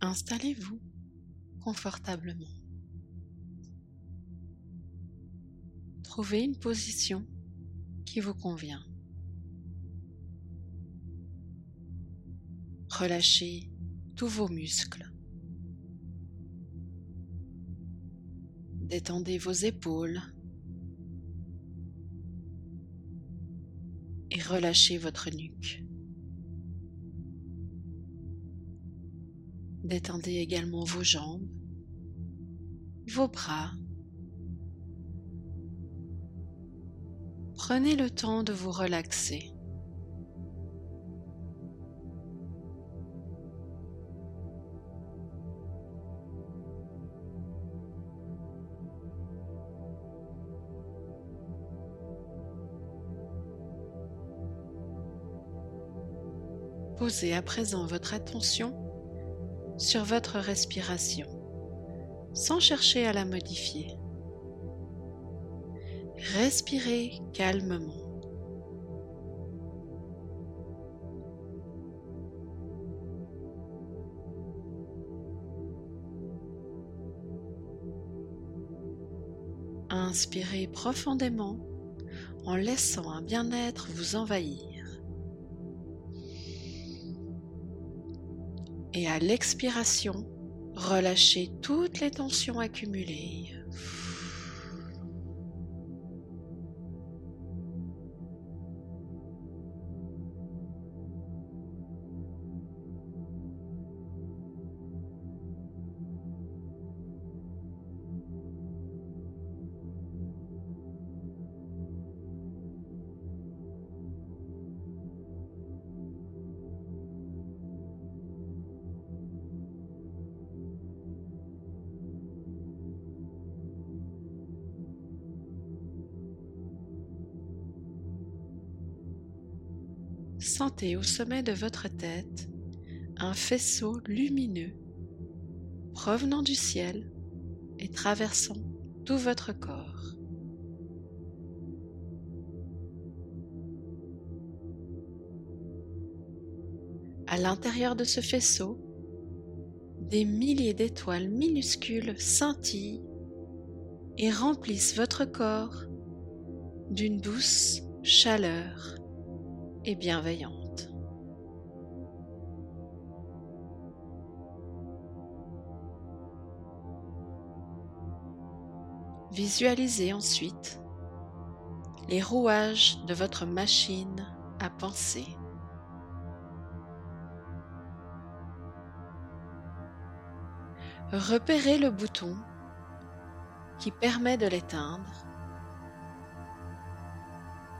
Installez-vous 0.00 0.80
confortablement. 1.60 2.46
Trouvez 6.04 6.42
une 6.42 6.56
position 6.56 7.26
qui 8.04 8.20
vous 8.20 8.34
convient. 8.34 8.84
Relâchez 12.90 13.70
tous 14.14 14.28
vos 14.28 14.48
muscles. 14.48 15.12
Détendez 18.88 19.36
vos 19.36 19.52
épaules 19.52 20.20
et 24.30 24.40
relâchez 24.42 24.96
votre 24.96 25.28
nuque. 25.30 25.84
Détendez 29.88 30.34
également 30.34 30.84
vos 30.84 31.02
jambes, 31.02 31.48
vos 33.10 33.26
bras. 33.26 33.70
Prenez 37.54 37.96
le 37.96 38.10
temps 38.10 38.42
de 38.42 38.52
vous 38.52 38.70
relaxer. 38.70 39.50
Posez 56.98 57.32
à 57.32 57.40
présent 57.40 57.86
votre 57.86 58.12
attention 58.12 58.87
sur 59.78 60.04
votre 60.04 60.38
respiration 60.38 61.26
sans 62.34 62.60
chercher 62.60 63.06
à 63.06 63.12
la 63.12 63.24
modifier. 63.24 63.96
Respirez 66.34 67.12
calmement. 67.32 67.94
Inspirez 79.90 80.66
profondément 80.68 81.58
en 82.44 82.56
laissant 82.56 83.10
un 83.10 83.22
bien-être 83.22 83.88
vous 83.94 84.16
envahir. 84.16 84.77
Et 88.98 89.06
à 89.06 89.20
l'expiration, 89.20 90.26
relâchez 90.74 91.52
toutes 91.62 92.00
les 92.00 92.10
tensions 92.10 92.58
accumulées. 92.58 93.54
Sentez 130.58 130.96
au 130.96 131.04
sommet 131.04 131.44
de 131.44 131.52
votre 131.52 131.86
tête 131.86 132.50
un 133.16 133.32
faisceau 133.32 134.00
lumineux 134.08 134.72
provenant 135.92 136.42
du 136.42 136.56
ciel 136.56 137.12
et 137.78 137.88
traversant 137.88 138.56
tout 139.04 139.18
votre 139.18 139.52
corps. 139.52 140.16
À 147.28 147.38
l'intérieur 147.38 147.94
de 147.94 148.02
ce 148.02 148.20
faisceau, 148.20 148.80
des 150.10 150.24
milliers 150.24 150.74
d'étoiles 150.74 151.28
minuscules 151.28 152.18
scintillent 152.18 153.04
et 154.16 154.32
remplissent 154.32 154.96
votre 154.96 155.24
corps 155.24 155.84
d'une 156.90 157.20
douce 157.20 157.82
chaleur 158.02 158.98
et 159.88 159.94
bienveillante. 159.94 160.90
Visualisez 169.30 170.12
ensuite 170.12 170.82
les 172.10 172.20
rouages 172.20 173.02
de 173.06 173.14
votre 173.14 173.46
machine 173.46 174.26
à 174.60 174.68
penser. 174.68 175.26
Repérez 181.12 181.78
le 181.78 181.90
bouton 181.90 182.36
qui 183.78 183.90
permet 183.90 184.36
de 184.36 184.48
l'éteindre 184.48 185.24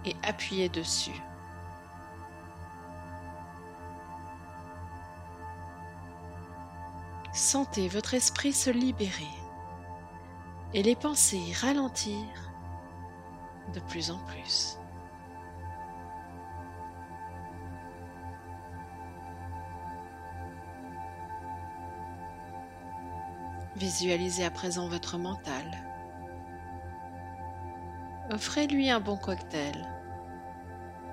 et 0.07 0.15
appuyez 0.27 0.71
dessus. 0.71 1.23
Sentez 7.39 7.87
votre 7.87 8.15
esprit 8.15 8.53
se 8.53 8.69
libérer 8.69 9.31
et 10.75 10.83
les 10.83 10.97
pensées 10.97 11.53
ralentir 11.61 12.27
de 13.73 13.79
plus 13.79 14.11
en 14.11 14.19
plus. 14.25 14.77
Visualisez 23.77 24.45
à 24.45 24.51
présent 24.51 24.89
votre 24.89 25.17
mental. 25.17 25.65
Offrez-lui 28.33 28.91
un 28.91 28.99
bon 28.99 29.17
cocktail 29.17 29.89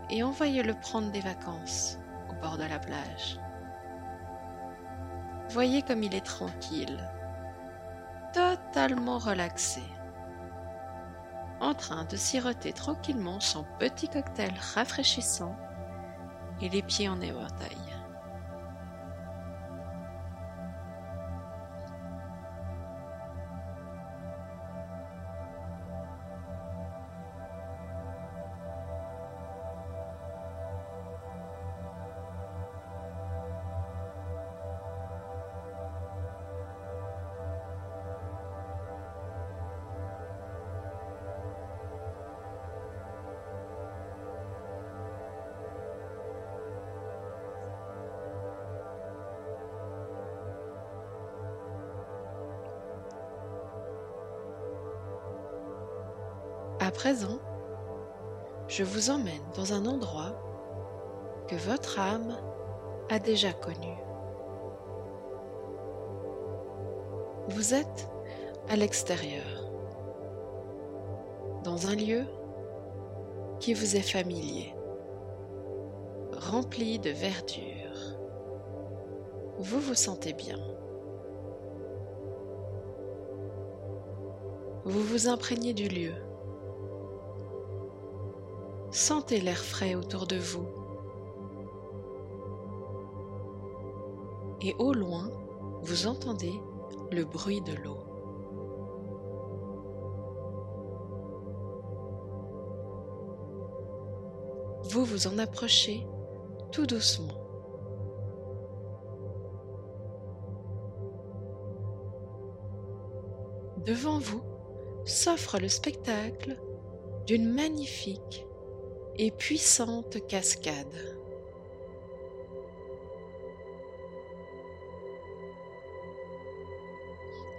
et 0.09 0.23
envoyez-le 0.23 0.73
prendre 0.73 1.11
des 1.11 1.21
vacances 1.21 1.99
au 2.31 2.33
bord 2.41 2.57
de 2.57 2.63
la 2.63 2.79
plage. 2.79 3.39
Voyez 5.55 5.83
comme 5.83 6.03
il 6.03 6.13
est 6.13 6.25
tranquille, 6.25 7.09
totalement 8.33 9.19
relaxé, 9.19 9.81
en 11.61 11.73
train 11.73 12.03
de 12.03 12.17
siroter 12.17 12.73
tranquillement 12.73 13.39
son 13.39 13.65
petit 13.79 14.09
cocktail 14.09 14.53
rafraîchissant 14.73 15.55
et 16.59 16.67
les 16.67 16.81
pieds 16.81 17.07
en 17.07 17.21
éventail. 17.21 17.94
À 56.85 56.91
présent, 56.91 57.39
je 58.67 58.83
vous 58.83 59.09
emmène 59.09 59.41
dans 59.55 59.73
un 59.73 59.87
endroit 59.87 60.39
que 61.47 61.55
votre 61.55 61.97
âme 61.97 62.37
a 63.09 63.17
déjà 63.17 63.53
connu. 63.53 63.97
Vous 67.47 67.73
êtes 67.73 68.07
à 68.69 68.75
l'extérieur, 68.75 69.67
dans 71.63 71.87
un 71.87 71.95
lieu 71.95 72.23
qui 73.59 73.73
vous 73.73 73.95
est 73.95 74.07
familier, 74.07 74.75
rempli 76.33 76.99
de 76.99 77.09
verdure. 77.09 78.15
Vous 79.57 79.79
vous 79.79 79.95
sentez 79.95 80.33
bien. 80.33 80.59
Vous 84.83 85.01
vous 85.01 85.27
imprégnez 85.27 85.73
du 85.73 85.87
lieu 85.87 86.13
Sentez 88.95 89.41
l'air 89.41 89.57
frais 89.57 89.93
autour 89.93 90.25
de 90.25 90.37
vous. 90.37 90.65
Et 94.61 94.73
au 94.79 94.93
loin, 94.93 95.29
vous 95.81 96.07
entendez 96.07 96.53
le 97.11 97.25
bruit 97.25 97.59
de 97.59 97.73
l'eau. 97.73 97.97
Vous 104.83 105.03
vous 105.03 105.27
en 105.27 105.39
approchez 105.39 106.07
tout 106.71 106.85
doucement. 106.85 107.35
Devant 113.85 114.19
vous 114.19 114.41
s'offre 115.03 115.59
le 115.59 115.67
spectacle 115.67 116.57
d'une 117.25 117.53
magnifique 117.53 118.47
et 119.17 119.31
puissante 119.31 120.25
cascade. 120.27 121.17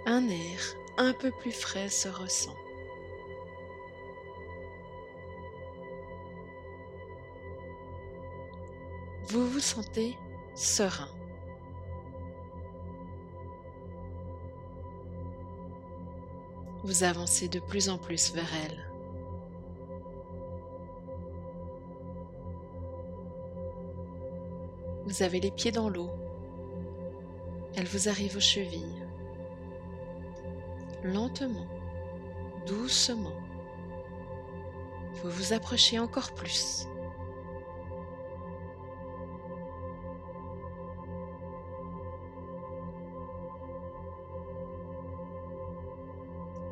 Un 0.05 0.27
air 0.29 0.75
un 0.97 1.13
peu 1.13 1.31
plus 1.31 1.51
frais 1.51 1.89
se 1.89 2.07
ressent. 2.07 2.55
Vous 9.29 9.45
vous 9.49 9.59
sentez 9.59 10.15
serein. 10.55 11.09
Vous 16.83 17.03
avancez 17.03 17.49
de 17.49 17.59
plus 17.59 17.89
en 17.89 17.97
plus 17.97 18.33
vers 18.33 18.49
elle. 18.65 18.96
Vous 25.17 25.23
avez 25.23 25.39
les 25.39 25.49
pieds 25.49 25.71
dans 25.71 25.89
l'eau. 25.89 26.11
Elle 27.75 27.87
vous 27.87 28.07
arrive 28.07 28.37
aux 28.37 28.39
chevilles. 28.39 29.03
Lentement, 31.03 31.65
doucement, 32.67 33.33
vous 35.15 35.31
vous 35.31 35.53
approchez 35.53 35.97
encore 35.97 36.35
plus. 36.35 36.87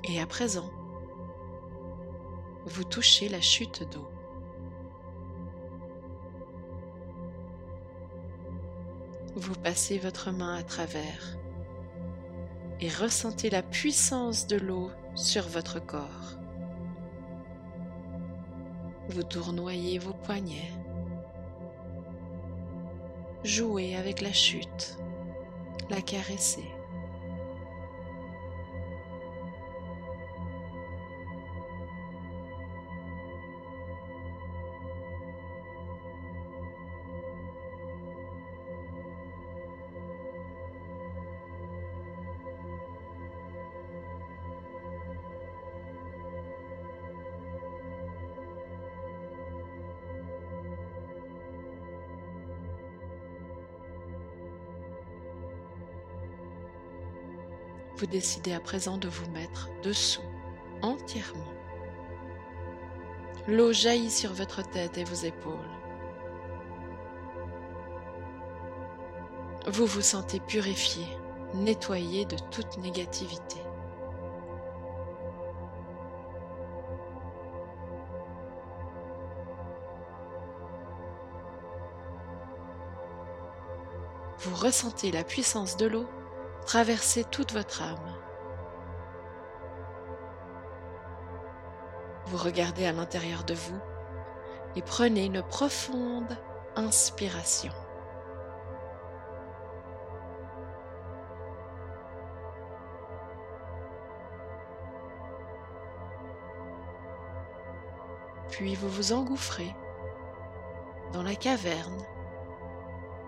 Et 0.03 0.21
à 0.21 0.27
présent, 0.27 0.69
vous 2.67 2.83
touchez 2.83 3.27
la 3.27 3.41
chute 3.41 3.89
d'eau. 3.89 4.05
Vous 9.45 9.53
passez 9.53 9.99
votre 9.99 10.31
main 10.31 10.55
à 10.55 10.63
travers 10.63 11.37
et 12.81 12.89
ressentez 12.89 13.51
la 13.51 13.61
puissance 13.61 14.47
de 14.47 14.55
l'eau 14.55 14.89
sur 15.13 15.43
votre 15.43 15.79
corps. 15.79 16.39
Vous 19.09 19.21
tournoyez 19.21 19.99
vos 19.99 20.15
poignets. 20.15 20.71
Jouez 23.43 23.95
avec 23.95 24.19
la 24.19 24.33
chute, 24.33 24.97
la 25.91 26.01
caressez. 26.01 26.65
Vous 57.97 58.05
décidez 58.07 58.53
à 58.53 58.59
présent 58.59 58.97
de 58.97 59.07
vous 59.07 59.29
mettre 59.31 59.69
dessous 59.81 60.21
entièrement. 60.81 61.53
L'eau 63.47 63.71
jaillit 63.71 64.11
sur 64.11 64.33
votre 64.33 64.61
tête 64.69 64.97
et 64.97 65.03
vos 65.03 65.25
épaules. 65.25 65.53
Vous 69.67 69.85
vous 69.85 70.01
sentez 70.01 70.39
purifié, 70.39 71.05
nettoyé 71.53 72.25
de 72.25 72.35
toute 72.51 72.77
négativité. 72.79 73.59
Vous 84.39 84.55
ressentez 84.55 85.11
la 85.11 85.23
puissance 85.23 85.77
de 85.77 85.87
l'eau 85.87 86.05
traversez 86.65 87.23
toute 87.25 87.53
votre 87.53 87.83
âme. 87.83 88.15
Vous 92.25 92.37
regardez 92.37 92.85
à 92.85 92.91
l'intérieur 92.91 93.43
de 93.43 93.53
vous 93.53 93.79
et 94.75 94.81
prenez 94.81 95.25
une 95.25 95.43
profonde 95.43 96.35
inspiration. 96.75 97.71
Puis 108.49 108.73
vous 108.75 108.89
vous 108.89 109.13
engouffrez 109.13 109.75
dans 111.13 111.23
la 111.23 111.35
caverne 111.35 112.03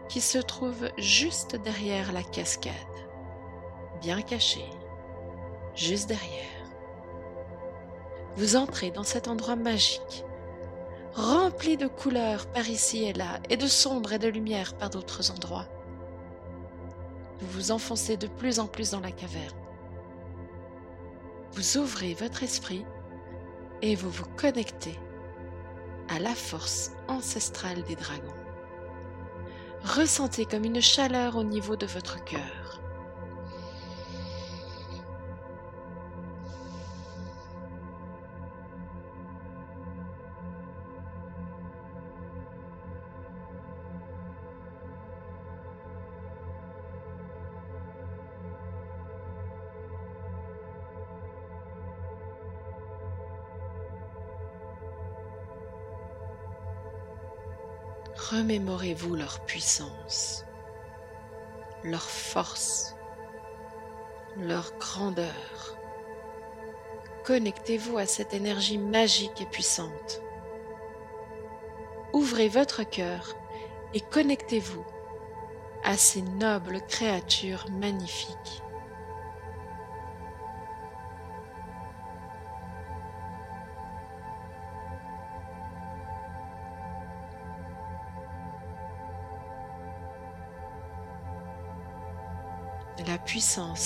qui 0.09 0.21
se 0.21 0.39
trouve 0.39 0.89
juste 0.97 1.55
derrière 1.57 2.13
la 2.13 2.23
cascade 2.23 2.73
bien 3.97 4.21
caché, 4.21 4.63
juste 5.75 6.07
derrière. 6.07 6.43
Vous 8.35 8.55
entrez 8.55 8.91
dans 8.91 9.03
cet 9.03 9.27
endroit 9.27 9.55
magique, 9.55 10.23
rempli 11.13 11.77
de 11.77 11.87
couleurs 11.87 12.45
par 12.47 12.67
ici 12.69 13.03
et 13.03 13.13
là, 13.13 13.39
et 13.49 13.57
de 13.57 13.67
sombre 13.67 14.13
et 14.13 14.19
de 14.19 14.27
lumière 14.27 14.75
par 14.77 14.89
d'autres 14.89 15.31
endroits. 15.31 15.67
Vous 17.39 17.47
vous 17.47 17.71
enfoncez 17.71 18.17
de 18.17 18.27
plus 18.27 18.59
en 18.59 18.67
plus 18.67 18.91
dans 18.91 18.99
la 18.99 19.11
caverne. 19.11 19.57
Vous 21.53 21.77
ouvrez 21.77 22.13
votre 22.13 22.43
esprit 22.43 22.85
et 23.81 23.95
vous 23.95 24.09
vous 24.09 24.27
connectez 24.37 24.99
à 26.09 26.19
la 26.19 26.33
force 26.33 26.91
ancestrale 27.07 27.83
des 27.83 27.95
dragons. 27.95 28.33
Ressentez 29.83 30.45
comme 30.45 30.65
une 30.65 30.81
chaleur 30.81 31.35
au 31.35 31.43
niveau 31.43 31.75
de 31.75 31.85
votre 31.85 32.23
cœur. 32.23 32.66
Remémorez-vous 58.47 59.17
leur 59.17 59.41
puissance, 59.41 60.45
leur 61.83 62.09
force, 62.09 62.95
leur 64.37 64.71
grandeur. 64.79 65.77
Connectez-vous 67.25 67.97
à 67.97 68.05
cette 68.05 68.33
énergie 68.33 68.77
magique 68.77 69.41
et 69.41 69.45
puissante. 69.47 70.21
Ouvrez 72.13 72.47
votre 72.47 72.89
cœur 72.89 73.35
et 73.93 73.99
connectez-vous 73.99 74.85
à 75.83 75.97
ces 75.97 76.21
nobles 76.21 76.79
créatures 76.87 77.65
magnifiques. 77.69 78.63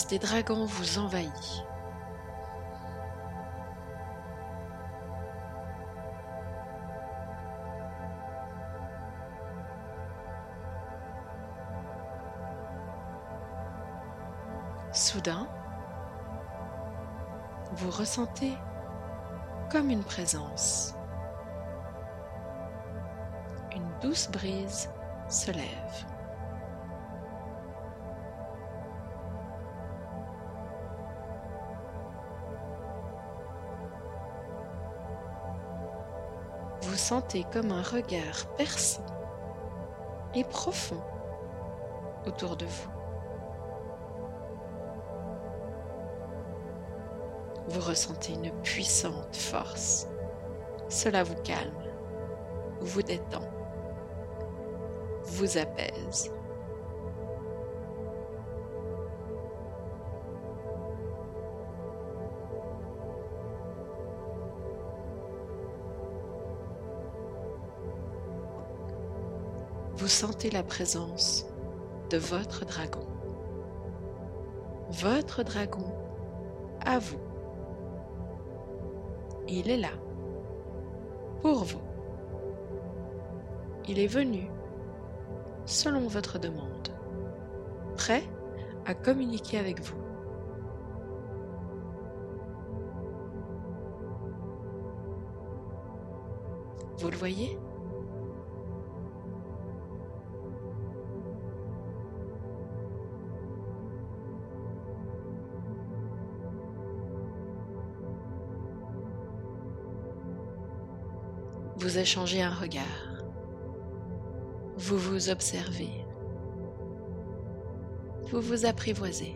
des 0.08 0.18
dragons 0.18 0.64
vous 0.64 0.98
envahit. 0.98 1.66
Soudain, 14.94 15.50
vous 17.74 17.92
ressentez 17.92 18.54
comme 19.70 19.90
une 19.90 20.04
présence. 20.04 20.96
Une 23.76 23.90
douce 24.02 24.30
brise 24.32 24.90
se 25.28 25.52
lève. 25.52 26.11
Sentez 37.12 37.46
comme 37.52 37.74
un 37.74 37.82
regard 37.82 38.46
perçant 38.56 39.06
et 40.34 40.46
profond 40.46 41.04
autour 42.26 42.56
de 42.56 42.66
vous. 42.66 42.90
Vous 47.68 47.82
ressentez 47.82 48.32
une 48.32 48.54
puissante 48.62 49.36
force. 49.36 50.08
Cela 50.88 51.24
vous 51.24 51.36
calme, 51.44 51.84
vous 52.80 53.02
détend, 53.02 53.44
vous 55.24 55.58
apaise. 55.58 56.32
Vous 70.02 70.08
sentez 70.08 70.50
la 70.50 70.64
présence 70.64 71.46
de 72.10 72.18
votre 72.18 72.66
dragon. 72.66 73.06
Votre 74.90 75.44
dragon 75.44 75.94
à 76.84 76.98
vous. 76.98 77.20
Il 79.48 79.70
est 79.70 79.78
là, 79.78 79.92
pour 81.44 81.66
vous. 81.66 81.84
Il 83.88 84.00
est 84.00 84.08
venu, 84.08 84.50
selon 85.66 86.08
votre 86.08 86.40
demande, 86.40 86.90
prêt 87.96 88.24
à 88.88 88.96
communiquer 88.96 89.60
avec 89.60 89.82
vous. 89.82 90.02
Vous 96.98 97.12
le 97.12 97.18
voyez? 97.18 97.60
Vous 111.82 111.98
échangez 111.98 112.44
un 112.44 112.54
regard. 112.54 113.24
Vous 114.78 115.00
vous 115.00 115.32
observez. 115.32 116.06
Vous 118.30 118.40
vous 118.40 118.68
apprivoisez. 118.68 119.36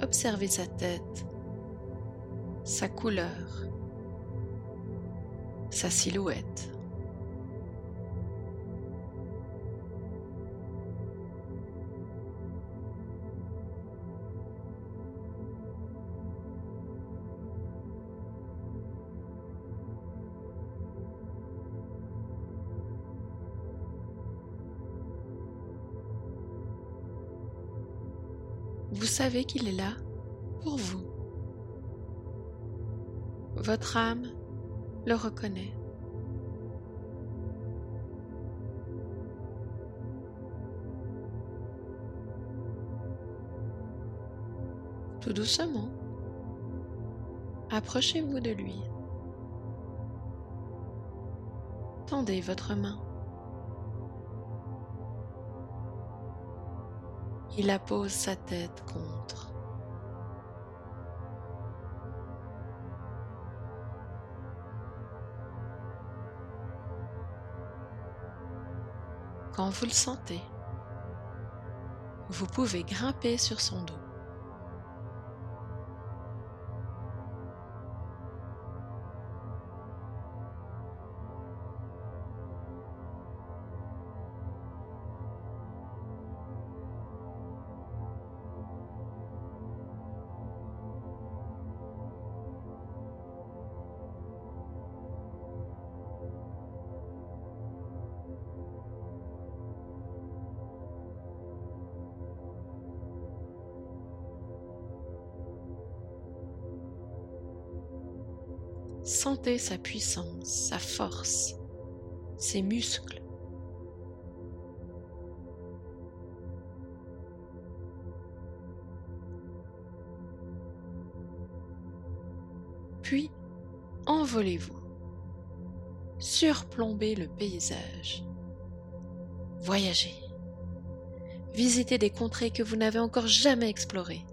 Observez 0.00 0.46
sa 0.46 0.64
tête, 0.68 1.26
sa 2.62 2.88
couleur, 2.88 3.66
sa 5.70 5.90
silhouette. 5.90 6.69
Savez 29.22 29.44
qu'il 29.44 29.68
est 29.68 29.72
là 29.72 29.92
pour 30.62 30.78
vous. 30.78 31.04
Votre 33.56 33.98
âme 33.98 34.24
le 35.04 35.14
reconnaît. 35.14 35.74
Tout 45.20 45.34
doucement, 45.34 45.90
approchez-vous 47.70 48.40
de 48.40 48.52
lui. 48.52 48.80
Tendez 52.06 52.40
votre 52.40 52.74
main. 52.74 53.09
Il 57.58 57.68
appose 57.70 58.12
sa 58.12 58.36
tête 58.36 58.84
contre. 58.92 59.52
Quand 69.54 69.68
vous 69.70 69.84
le 69.84 69.90
sentez, 69.90 70.40
vous 72.30 72.46
pouvez 72.46 72.84
grimper 72.84 73.36
sur 73.36 73.60
son 73.60 73.82
dos. 73.82 74.09
Sentez 109.02 109.58
sa 109.58 109.78
puissance, 109.78 110.46
sa 110.46 110.78
force, 110.78 111.54
ses 112.36 112.62
muscles. 112.62 113.22
Puis, 123.02 123.30
envolez-vous. 124.06 124.78
Surplombez 126.18 127.14
le 127.14 127.26
paysage. 127.26 128.22
Voyagez. 129.62 130.14
Visitez 131.54 131.98
des 131.98 132.10
contrées 132.10 132.50
que 132.50 132.62
vous 132.62 132.76
n'avez 132.76 132.98
encore 132.98 133.26
jamais 133.26 133.68
explorées. 133.68 134.24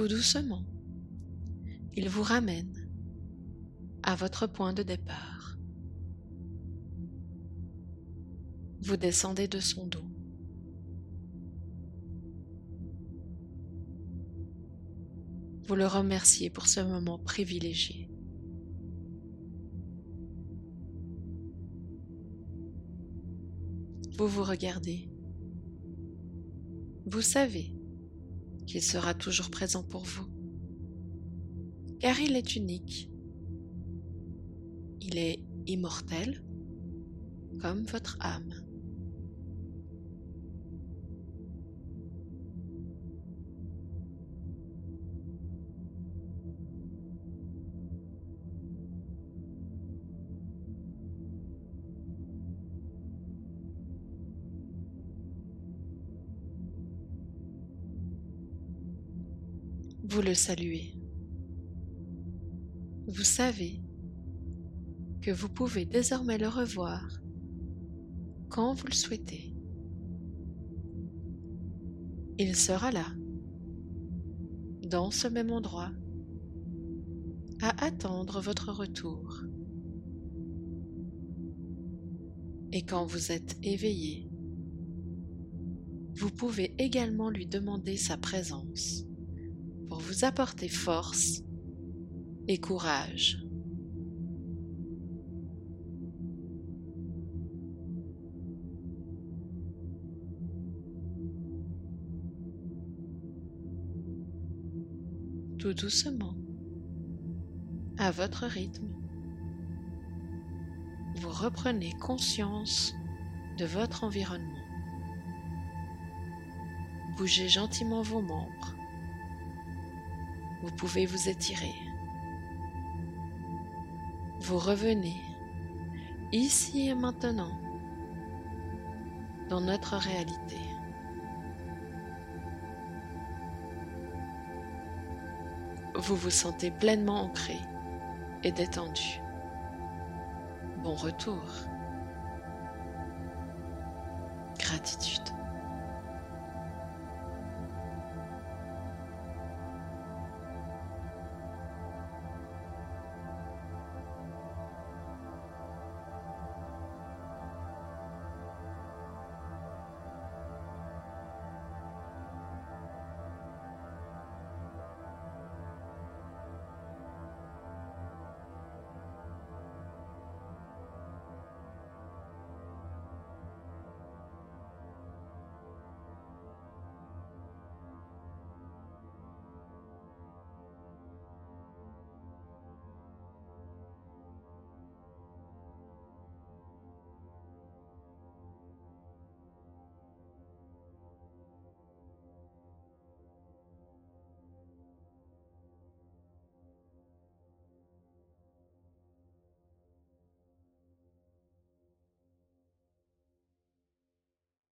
Tout 0.00 0.08
doucement, 0.08 0.64
il 1.94 2.08
vous 2.08 2.22
ramène 2.22 2.88
à 4.02 4.14
votre 4.14 4.46
point 4.46 4.72
de 4.72 4.82
départ. 4.82 5.58
Vous 8.80 8.96
descendez 8.96 9.46
de 9.46 9.60
son 9.60 9.86
dos. 9.86 10.08
Vous 15.66 15.74
le 15.74 15.86
remerciez 15.86 16.48
pour 16.48 16.66
ce 16.66 16.80
moment 16.80 17.18
privilégié. 17.18 18.08
Vous 24.16 24.28
vous 24.28 24.44
regardez. 24.44 25.10
Vous 27.04 27.20
savez 27.20 27.74
qu'il 28.70 28.82
sera 28.82 29.14
toujours 29.14 29.50
présent 29.50 29.82
pour 29.82 30.04
vous, 30.04 30.28
car 31.98 32.20
il 32.20 32.36
est 32.36 32.54
unique. 32.54 33.10
Il 35.00 35.18
est 35.18 35.40
immortel 35.66 36.44
comme 37.60 37.82
votre 37.82 38.16
âme. 38.20 38.69
Vous 60.20 60.26
le 60.26 60.34
saluez. 60.34 60.92
Vous 63.06 63.22
savez 63.22 63.82
que 65.22 65.30
vous 65.30 65.48
pouvez 65.48 65.86
désormais 65.86 66.36
le 66.36 66.46
revoir 66.46 67.22
quand 68.50 68.74
vous 68.74 68.86
le 68.86 68.92
souhaitez. 68.92 69.56
Il 72.36 72.54
sera 72.54 72.90
là, 72.90 73.06
dans 74.82 75.10
ce 75.10 75.26
même 75.26 75.50
endroit, 75.50 75.90
à 77.62 77.82
attendre 77.82 78.42
votre 78.42 78.72
retour. 78.72 79.42
Et 82.72 82.82
quand 82.82 83.06
vous 83.06 83.32
êtes 83.32 83.56
éveillé, 83.62 84.30
vous 86.12 86.30
pouvez 86.30 86.74
également 86.76 87.30
lui 87.30 87.46
demander 87.46 87.96
sa 87.96 88.18
présence 88.18 89.06
pour 89.90 89.98
vous 89.98 90.24
apporter 90.24 90.68
force 90.68 91.42
et 92.46 92.58
courage. 92.58 93.44
Tout 105.58 105.74
doucement, 105.74 106.36
à 107.98 108.12
votre 108.12 108.46
rythme, 108.46 108.86
vous 111.16 111.30
reprenez 111.30 111.92
conscience 111.98 112.94
de 113.58 113.64
votre 113.64 114.04
environnement. 114.04 114.46
Bougez 117.18 117.48
gentiment 117.48 118.02
vos 118.02 118.22
membres 118.22 118.69
vous 120.62 120.70
pouvez 120.72 121.06
vous 121.06 121.28
étirer. 121.28 121.74
Vous 124.40 124.58
revenez 124.58 125.16
ici 126.32 126.88
et 126.88 126.94
maintenant 126.94 127.52
dans 129.48 129.60
notre 129.60 129.96
réalité. 129.96 130.58
Vous 135.96 136.16
vous 136.16 136.30
sentez 136.30 136.70
pleinement 136.70 137.22
ancré 137.24 137.56
et 138.42 138.52
détendu. 138.52 139.20
Bon 140.82 140.94
retour. 140.94 141.42
Gratitude. 144.58 145.29